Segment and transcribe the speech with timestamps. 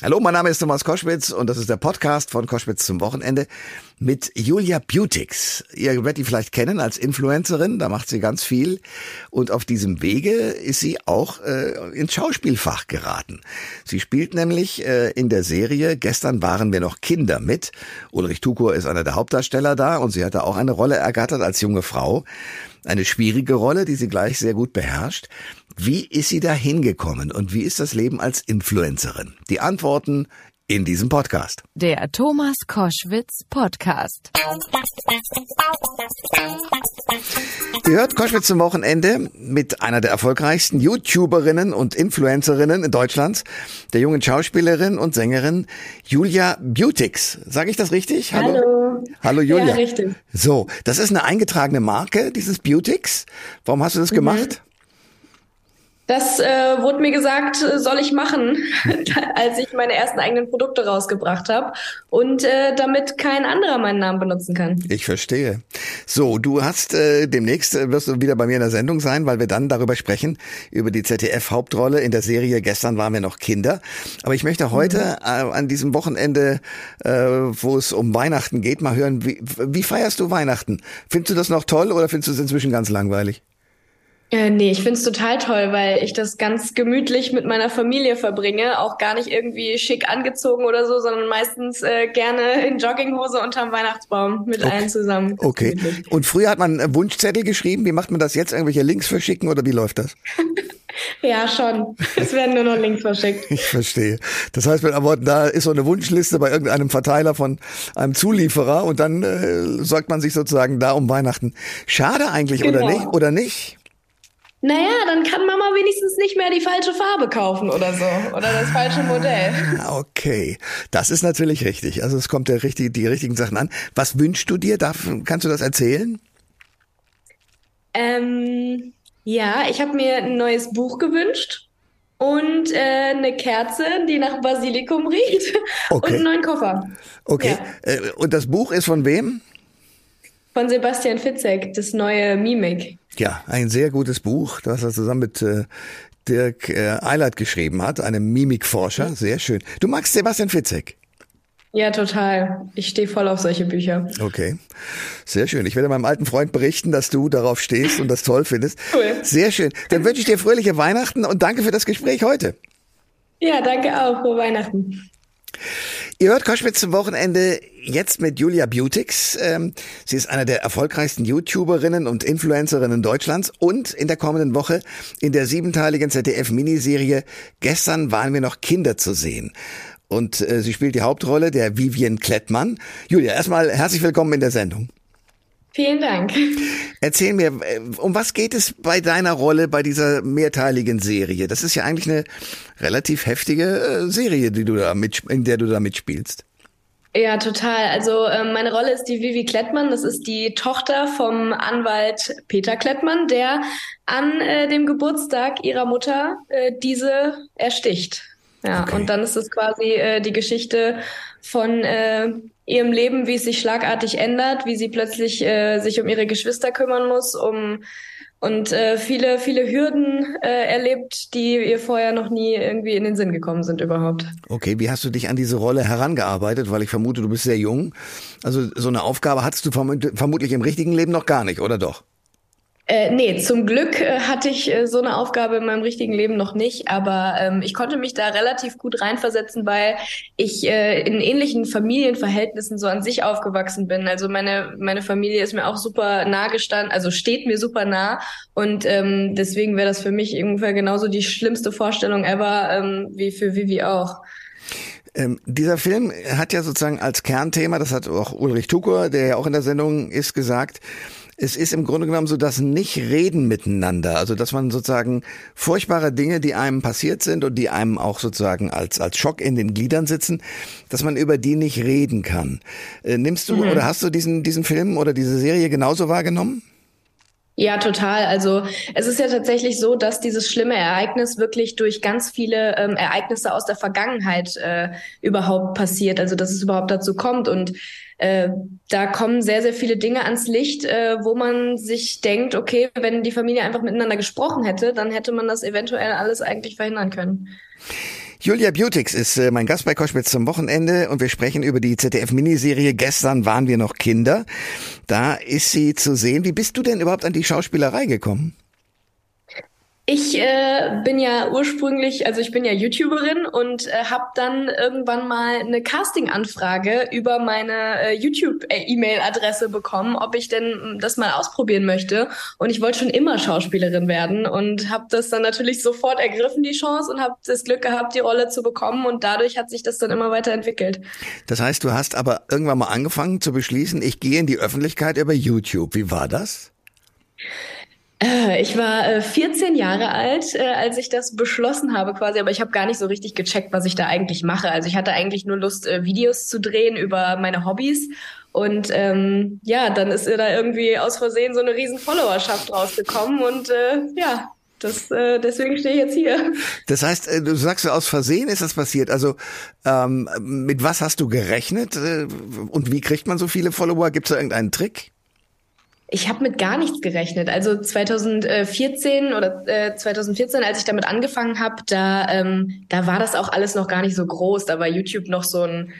[0.00, 3.48] Hallo, mein Name ist Thomas Koschwitz und das ist der Podcast von Koschwitz zum Wochenende
[3.98, 5.64] mit Julia Beautix.
[5.74, 8.80] Ihr werdet die vielleicht kennen als Influencerin, da macht sie ganz viel
[9.30, 13.40] und auf diesem Wege ist sie auch äh, ins Schauspielfach geraten.
[13.84, 17.72] Sie spielt nämlich äh, in der Serie Gestern waren wir noch Kinder mit.
[18.12, 21.60] Ulrich Tukur ist einer der Hauptdarsteller da und sie hatte auch eine Rolle ergattert als
[21.60, 22.22] junge Frau.
[22.84, 25.28] Eine schwierige Rolle, die sie gleich sehr gut beherrscht.
[25.80, 29.34] Wie ist sie da hingekommen und wie ist das Leben als Influencerin?
[29.48, 30.26] Die Antworten
[30.66, 31.62] in diesem Podcast.
[31.76, 34.32] Der Thomas Koschwitz Podcast.
[37.86, 43.44] Ihr hört Koschwitz zum Wochenende mit einer der erfolgreichsten YouTuberinnen und Influencerinnen in Deutschlands,
[43.92, 45.68] der jungen Schauspielerin und Sängerin
[46.04, 47.38] Julia Beautix.
[47.46, 48.34] Sage ich das richtig?
[48.34, 48.48] Hallo.
[48.48, 49.68] Hallo, Hallo Julia.
[49.68, 50.16] Ja, richtig.
[50.32, 53.26] So, das ist eine eingetragene Marke, dieses Beautix.
[53.64, 54.16] Warum hast du das mhm.
[54.16, 54.62] gemacht?
[56.08, 56.44] Das äh,
[56.80, 58.56] wurde mir gesagt, äh, soll ich machen,
[59.34, 61.74] als ich meine ersten eigenen Produkte rausgebracht habe
[62.08, 64.82] und äh, damit kein anderer meinen Namen benutzen kann.
[64.88, 65.60] Ich verstehe.
[66.06, 69.26] So, du hast äh, demnächst äh, wirst du wieder bei mir in der Sendung sein,
[69.26, 70.38] weil wir dann darüber sprechen
[70.70, 73.82] über die ZDF Hauptrolle in der Serie Gestern waren wir noch Kinder.
[74.22, 75.26] Aber ich möchte heute mhm.
[75.26, 76.60] äh, an diesem Wochenende,
[77.04, 80.80] äh, wo es um Weihnachten geht, mal hören, wie, wie feierst du Weihnachten?
[81.10, 83.42] Findest du das noch toll oder findest du es inzwischen ganz langweilig?
[84.30, 88.78] Äh, nee, ich find's total toll, weil ich das ganz gemütlich mit meiner Familie verbringe.
[88.78, 93.72] Auch gar nicht irgendwie schick angezogen oder so, sondern meistens äh, gerne in Jogginghose unterm
[93.72, 94.70] Weihnachtsbaum mit okay.
[94.70, 95.36] allen zusammen.
[95.38, 95.78] Okay.
[96.10, 97.86] Und früher hat man Wunschzettel geschrieben.
[97.86, 98.52] Wie macht man das jetzt?
[98.52, 100.14] Irgendwelche Links verschicken oder wie läuft das?
[101.22, 101.96] ja, schon.
[102.16, 103.46] Es werden nur noch Links verschickt.
[103.58, 104.18] Ich verstehe.
[104.52, 107.58] Das heißt, mit Worten, da ist so eine Wunschliste bei irgendeinem Verteiler von
[107.94, 111.54] einem Zulieferer und dann äh, sorgt man sich sozusagen da um Weihnachten.
[111.86, 112.78] Schade eigentlich, genau.
[112.78, 113.06] oder nicht?
[113.06, 113.78] Oder nicht?
[114.60, 118.36] Naja, dann kann Mama wenigstens nicht mehr die falsche Farbe kaufen oder so.
[118.36, 119.54] Oder das falsche Modell.
[119.78, 120.58] Ah, okay.
[120.90, 122.02] Das ist natürlich richtig.
[122.02, 123.70] Also es kommt der richtig, die richtigen Sachen an.
[123.94, 124.76] Was wünschst du dir?
[124.76, 126.20] Darf, kannst du das erzählen?
[127.94, 128.92] Ähm,
[129.22, 131.68] ja, ich habe mir ein neues Buch gewünscht
[132.18, 132.78] und äh,
[133.14, 135.56] eine Kerze, die nach Basilikum riecht
[135.90, 135.94] okay.
[135.94, 136.88] und einen neuen Koffer.
[137.24, 137.56] Okay.
[137.86, 137.92] Ja.
[137.92, 139.40] Äh, und das Buch ist von wem?
[140.54, 142.98] Von Sebastian Fitzek, das neue Mimik.
[143.16, 145.64] Ja, ein sehr gutes Buch, das er zusammen mit äh,
[146.28, 149.14] Dirk äh, Eilert geschrieben hat, einem Mimikforscher.
[149.14, 149.62] Sehr schön.
[149.80, 150.96] Du magst Sebastian Fitzek?
[151.72, 152.70] Ja, total.
[152.74, 154.08] Ich stehe voll auf solche Bücher.
[154.20, 154.56] Okay,
[155.26, 155.66] sehr schön.
[155.66, 158.78] Ich werde meinem alten Freund berichten, dass du darauf stehst und das toll findest.
[158.94, 159.16] Cool.
[159.22, 159.70] Sehr schön.
[159.90, 162.54] Dann wünsche ich dir fröhliche Weihnachten und danke für das Gespräch heute.
[163.40, 164.22] Ja, danke auch.
[164.22, 165.10] Frohe Weihnachten.
[166.20, 169.38] Ihr hört Koschwitz zum Wochenende jetzt mit Julia Beautix.
[169.40, 169.72] Ähm,
[170.04, 174.80] sie ist eine der erfolgreichsten YouTuberinnen und Influencerinnen Deutschlands und in der kommenden Woche
[175.20, 177.22] in der siebenteiligen ZDF-Miniserie
[177.60, 179.52] Gestern waren wir noch Kinder zu sehen.
[180.08, 182.80] Und äh, sie spielt die Hauptrolle der Vivian Klettmann.
[183.08, 184.88] Julia, erstmal herzlich willkommen in der Sendung.
[185.78, 186.32] Vielen Dank.
[187.00, 191.46] Erzähl mir, äh, um was geht es bei deiner Rolle bei dieser mehrteiligen Serie?
[191.46, 192.24] Das ist ja eigentlich eine
[192.80, 196.44] relativ heftige äh, Serie, die du da mit, in der du da mitspielst.
[197.14, 197.90] Ja, total.
[197.92, 199.88] Also äh, meine Rolle ist die Vivi Klettmann.
[199.88, 203.62] Das ist die Tochter vom Anwalt Peter Klettmann, der
[204.06, 208.24] an äh, dem Geburtstag ihrer Mutter äh, diese ersticht.
[208.64, 208.96] Ja, okay.
[208.96, 210.98] und dann ist es quasi äh, die Geschichte
[211.40, 212.32] von äh,
[212.66, 216.72] ihrem Leben, wie es sich schlagartig ändert, wie sie plötzlich äh, sich um ihre Geschwister
[216.72, 217.80] kümmern muss, um
[218.40, 223.16] und äh, viele, viele Hürden äh, erlebt, die ihr vorher noch nie irgendwie in den
[223.16, 224.26] Sinn gekommen sind überhaupt.
[224.48, 226.70] Okay, wie hast du dich an diese Rolle herangearbeitet?
[226.70, 227.94] Weil ich vermute, du bist sehr jung.
[228.44, 232.04] Also so eine Aufgabe hattest du vermutlich im richtigen Leben noch gar nicht, oder doch?
[232.90, 236.38] Äh, nee, zum Glück äh, hatte ich äh, so eine Aufgabe in meinem richtigen Leben
[236.38, 239.96] noch nicht, aber ähm, ich konnte mich da relativ gut reinversetzen, weil
[240.36, 244.08] ich äh, in ähnlichen Familienverhältnissen so an sich aufgewachsen bin.
[244.08, 248.20] Also meine, meine Familie ist mir auch super nah gestanden, also steht mir super nah
[248.54, 253.32] und ähm, deswegen wäre das für mich ungefähr genauso die schlimmste Vorstellung ever ähm, wie
[253.32, 254.22] für Vivi auch.
[255.14, 259.36] Ähm, dieser Film hat ja sozusagen als Kernthema, das hat auch Ulrich Tukur, der ja
[259.36, 260.80] auch in der Sendung ist, gesagt,
[261.40, 264.18] es ist im Grunde genommen so das Nicht-Reden miteinander.
[264.18, 265.22] Also, dass man sozusagen
[265.54, 269.54] furchtbare Dinge, die einem passiert sind und die einem auch sozusagen als, als Schock in
[269.54, 270.42] den Gliedern sitzen,
[270.88, 272.58] dass man über die nicht reden kann.
[273.04, 273.70] Äh, nimmst du mhm.
[273.70, 276.62] oder hast du diesen, diesen Film oder diese Serie genauso wahrgenommen?
[277.60, 278.24] Ja, total.
[278.26, 278.62] Also
[278.94, 283.52] es ist ja tatsächlich so, dass dieses schlimme Ereignis wirklich durch ganz viele ähm, Ereignisse
[283.52, 284.90] aus der Vergangenheit äh,
[285.22, 286.20] überhaupt passiert.
[286.20, 287.48] Also dass es überhaupt dazu kommt.
[287.48, 287.72] Und
[288.18, 288.50] äh,
[288.90, 293.24] da kommen sehr, sehr viele Dinge ans Licht, äh, wo man sich denkt, okay, wenn
[293.24, 297.48] die Familie einfach miteinander gesprochen hätte, dann hätte man das eventuell alles eigentlich verhindern können.
[298.40, 301.96] Julia Beautix ist äh, mein Gast bei Koschwitz zum Wochenende und wir sprechen über die
[301.96, 304.46] ZDF-Miniserie Gestern waren wir noch Kinder.
[305.08, 306.44] Da ist sie zu sehen.
[306.44, 308.54] Wie bist du denn überhaupt an die Schauspielerei gekommen?
[310.10, 315.28] Ich äh, bin ja ursprünglich, also ich bin ja YouTuberin und äh, habe dann irgendwann
[315.28, 322.30] mal eine Casting-Anfrage über meine äh, YouTube-E-Mail-Adresse bekommen, ob ich denn das mal ausprobieren möchte.
[322.56, 326.72] Und ich wollte schon immer Schauspielerin werden und habe das dann natürlich sofort ergriffen, die
[326.72, 329.04] Chance, und habe das Glück gehabt, die Rolle zu bekommen.
[329.04, 331.02] Und dadurch hat sich das dann immer weiter entwickelt.
[331.48, 335.18] Das heißt, du hast aber irgendwann mal angefangen zu beschließen, ich gehe in die Öffentlichkeit
[335.18, 335.94] über YouTube.
[335.94, 336.72] Wie war das?
[338.20, 342.50] Äh, ich war 14 äh, Jahre alt, äh, als ich das beschlossen habe quasi, aber
[342.50, 344.70] ich habe gar nicht so richtig gecheckt, was ich da eigentlich mache.
[344.70, 348.08] Also ich hatte eigentlich nur Lust, Videos zu drehen über meine Hobbys.
[348.50, 353.70] Und ähm, ja, dann ist da irgendwie aus Versehen so eine riesen Followerschaft rausgekommen und
[353.70, 354.50] äh, ja,
[354.80, 356.52] das, äh, deswegen stehe ich jetzt hier.
[356.86, 359.10] Das heißt, du sagst, aus Versehen ist das passiert.
[359.10, 359.36] Also
[359.84, 364.10] ähm, mit was hast du gerechnet und wie kriegt man so viele Follower?
[364.10, 365.12] Gibt es da irgendeinen Trick?
[366.10, 367.50] Ich habe mit gar nichts gerechnet.
[367.50, 373.34] Also 2014 oder äh, 2014, als ich damit angefangen habe, da, ähm, da war das
[373.34, 374.64] auch alles noch gar nicht so groß.
[374.64, 375.92] Da war YouTube noch so ein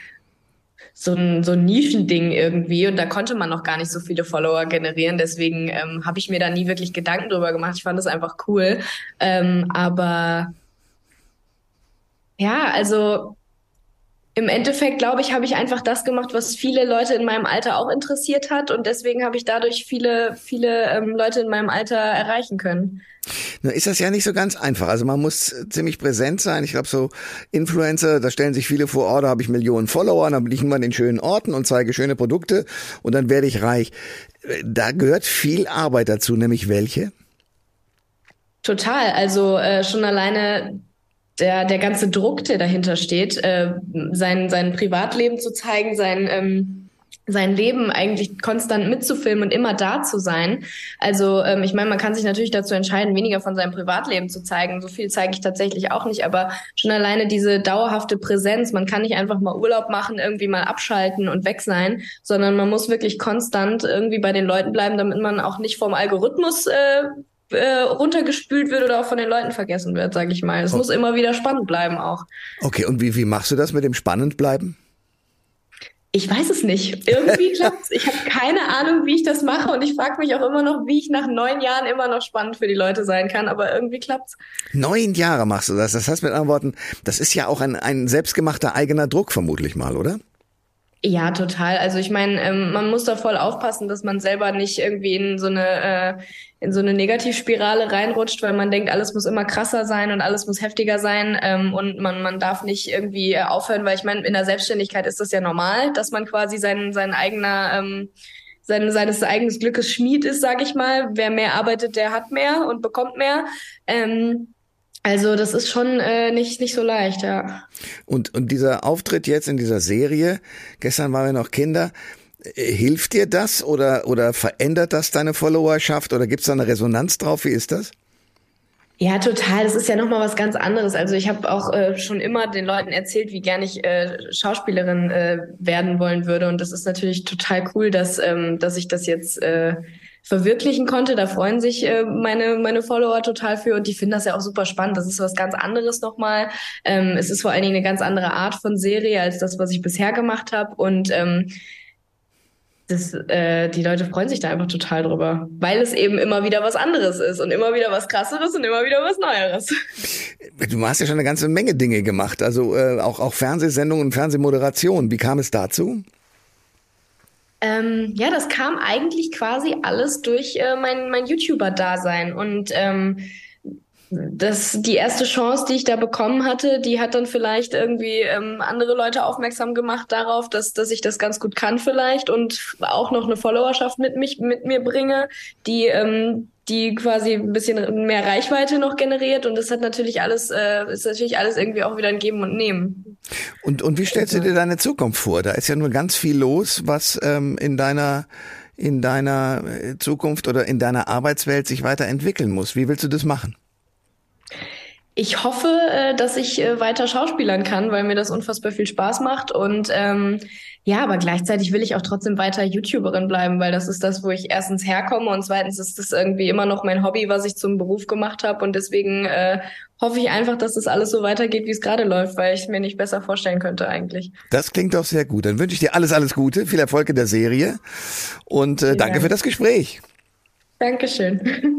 [0.93, 4.25] so ein, so ein Nischending irgendwie und da konnte man noch gar nicht so viele
[4.25, 5.17] Follower generieren.
[5.17, 7.75] Deswegen ähm, habe ich mir da nie wirklich Gedanken drüber gemacht.
[7.77, 8.79] Ich fand das einfach cool.
[9.19, 10.53] Ähm, aber
[12.37, 13.37] ja, also
[14.39, 17.77] im Endeffekt, glaube ich, habe ich einfach das gemacht, was viele Leute in meinem Alter
[17.77, 18.71] auch interessiert hat.
[18.71, 23.01] Und deswegen habe ich dadurch viele, viele ähm, Leute in meinem Alter erreichen können.
[23.61, 24.87] Na, ist das ja nicht so ganz einfach.
[24.87, 26.63] Also man muss ziemlich präsent sein.
[26.63, 27.09] Ich glaube, so
[27.51, 30.61] Influencer, da stellen sich viele vor, oh, da habe ich Millionen Follower, dann bin ich
[30.61, 32.65] immer in den schönen Orten und zeige schöne Produkte
[33.01, 33.91] und dann werde ich reich.
[34.63, 37.11] Da gehört viel Arbeit dazu, nämlich welche?
[38.63, 39.11] Total.
[39.11, 40.79] Also äh, schon alleine
[41.39, 43.73] der, der ganze Druck, der dahinter steht, äh,
[44.11, 46.89] sein, sein Privatleben zu zeigen, sein, ähm,
[47.31, 50.63] sein Leben eigentlich konstant mitzufilmen und immer da zu sein.
[50.99, 54.43] Also ähm, ich meine, man kann sich natürlich dazu entscheiden, weniger von seinem Privatleben zu
[54.43, 54.81] zeigen.
[54.81, 58.73] So viel zeige ich tatsächlich auch nicht, aber schon alleine diese dauerhafte Präsenz.
[58.73, 62.69] Man kann nicht einfach mal Urlaub machen, irgendwie mal abschalten und weg sein, sondern man
[62.69, 67.03] muss wirklich konstant irgendwie bei den Leuten bleiben, damit man auch nicht vom Algorithmus äh,
[67.51, 70.63] äh, runtergespült wird oder auch von den Leuten vergessen wird, sage ich mal.
[70.63, 70.77] Es okay.
[70.77, 72.25] muss immer wieder spannend bleiben auch.
[72.61, 74.77] Okay, und wie, wie machst du das mit dem spannend bleiben?
[76.11, 77.07] Ich weiß es nicht.
[77.07, 77.91] Irgendwie klappt's.
[77.91, 80.87] Ich habe keine Ahnung, wie ich das mache und ich frage mich auch immer noch,
[80.87, 83.99] wie ich nach neun Jahren immer noch spannend für die Leute sein kann, aber irgendwie
[83.99, 84.35] klappt's.
[84.73, 85.91] Neun Jahre machst du das.
[85.91, 89.75] Das heißt mit anderen Worten, das ist ja auch ein, ein selbstgemachter eigener Druck vermutlich
[89.75, 90.19] mal, oder?
[91.01, 91.77] Ja, total.
[91.77, 95.39] Also ich meine, ähm, man muss da voll aufpassen, dass man selber nicht irgendwie in
[95.39, 96.23] so eine äh,
[96.59, 100.45] in so eine Negativspirale reinrutscht, weil man denkt, alles muss immer krasser sein und alles
[100.45, 104.27] muss heftiger sein ähm, und man man darf nicht irgendwie äh, aufhören, weil ich meine,
[104.27, 108.09] in der Selbstständigkeit ist das ja normal, dass man quasi sein sein eigener ähm,
[108.61, 111.09] sein, seines eigenes Glückes Schmied ist, sage ich mal.
[111.13, 113.45] Wer mehr arbeitet, der hat mehr und bekommt mehr.
[113.87, 114.53] Ähm,
[115.03, 117.63] also das ist schon äh, nicht nicht so leicht, ja.
[118.05, 120.39] Und und dieser Auftritt jetzt in dieser Serie,
[120.79, 121.91] gestern waren wir noch Kinder,
[122.43, 126.67] äh, hilft dir das oder oder verändert das deine Followerschaft oder gibt es da eine
[126.67, 127.45] Resonanz drauf?
[127.45, 127.91] Wie ist das?
[129.01, 129.63] Ja, total.
[129.63, 130.93] Das ist ja nochmal was ganz anderes.
[130.93, 135.09] Also ich habe auch äh, schon immer den Leuten erzählt, wie gern ich äh, Schauspielerin
[135.09, 136.49] äh, werden wollen würde.
[136.49, 139.75] Und das ist natürlich total cool, dass, ähm, dass ich das jetzt äh,
[140.29, 141.15] verwirklichen konnte.
[141.15, 144.41] Da freuen sich äh, meine, meine Follower total für und die finden das ja auch
[144.41, 144.95] super spannend.
[144.95, 146.49] Das ist was ganz anderes nochmal.
[146.85, 149.71] Ähm, es ist vor allen Dingen eine ganz andere Art von Serie als das, was
[149.71, 150.75] ich bisher gemacht habe.
[150.75, 151.47] Und ähm,
[152.87, 156.61] das, äh, die Leute freuen sich da einfach total drüber, weil es eben immer wieder
[156.61, 159.69] was anderes ist und immer wieder was krasseres und immer wieder was Neueres.
[160.69, 164.11] Du hast ja schon eine ganze Menge Dinge gemacht, also äh, auch, auch Fernsehsendungen und
[164.11, 165.09] Fernsehmoderation.
[165.09, 166.03] Wie kam es dazu?
[167.61, 172.33] Ähm, ja, das kam eigentlich quasi alles durch äh, mein, mein YouTuber-Dasein.
[172.33, 173.17] Und ähm,
[174.11, 178.57] das, die erste Chance, die ich da bekommen hatte, die hat dann vielleicht irgendwie ähm,
[178.59, 183.11] andere Leute aufmerksam gemacht darauf, dass, dass ich das ganz gut kann vielleicht und auch
[183.11, 185.29] noch eine Followerschaft mit mich mit mir bringe,
[185.67, 190.49] die ähm, die quasi ein bisschen mehr Reichweite noch generiert und das hat natürlich alles
[190.49, 193.17] äh, ist natürlich alles irgendwie auch wieder ein Geben und Nehmen.
[193.61, 195.43] Und und wie stellst du dir deine Zukunft vor?
[195.43, 198.25] Da ist ja nur ganz viel los, was ähm, in deiner
[198.75, 202.75] in deiner äh, Zukunft oder in deiner Arbeitswelt sich weiterentwickeln muss.
[202.75, 203.55] Wie willst du das machen?
[205.19, 209.19] Ich hoffe, äh, dass ich äh, weiter schauspielern kann, weil mir das unfassbar viel Spaß
[209.19, 209.51] macht.
[209.51, 210.39] Und ähm,
[210.85, 214.29] ja, aber gleichzeitig will ich auch trotzdem weiter YouTuberin bleiben, weil das ist das, wo
[214.29, 217.77] ich erstens herkomme und zweitens ist das irgendwie immer noch mein Hobby, was ich zum
[217.77, 218.63] Beruf gemacht habe.
[218.63, 219.59] Und deswegen äh,
[219.99, 222.79] hoffe ich einfach, dass das alles so weitergeht, wie es gerade läuft, weil ich mir
[222.79, 224.31] nicht besser vorstellen könnte eigentlich.
[224.51, 225.45] Das klingt doch sehr gut.
[225.45, 227.77] Dann wünsche ich dir alles, alles Gute, viel Erfolg in der Serie
[228.45, 229.21] und äh, danke Dank.
[229.23, 229.99] für das Gespräch.
[230.79, 231.75] Dankeschön.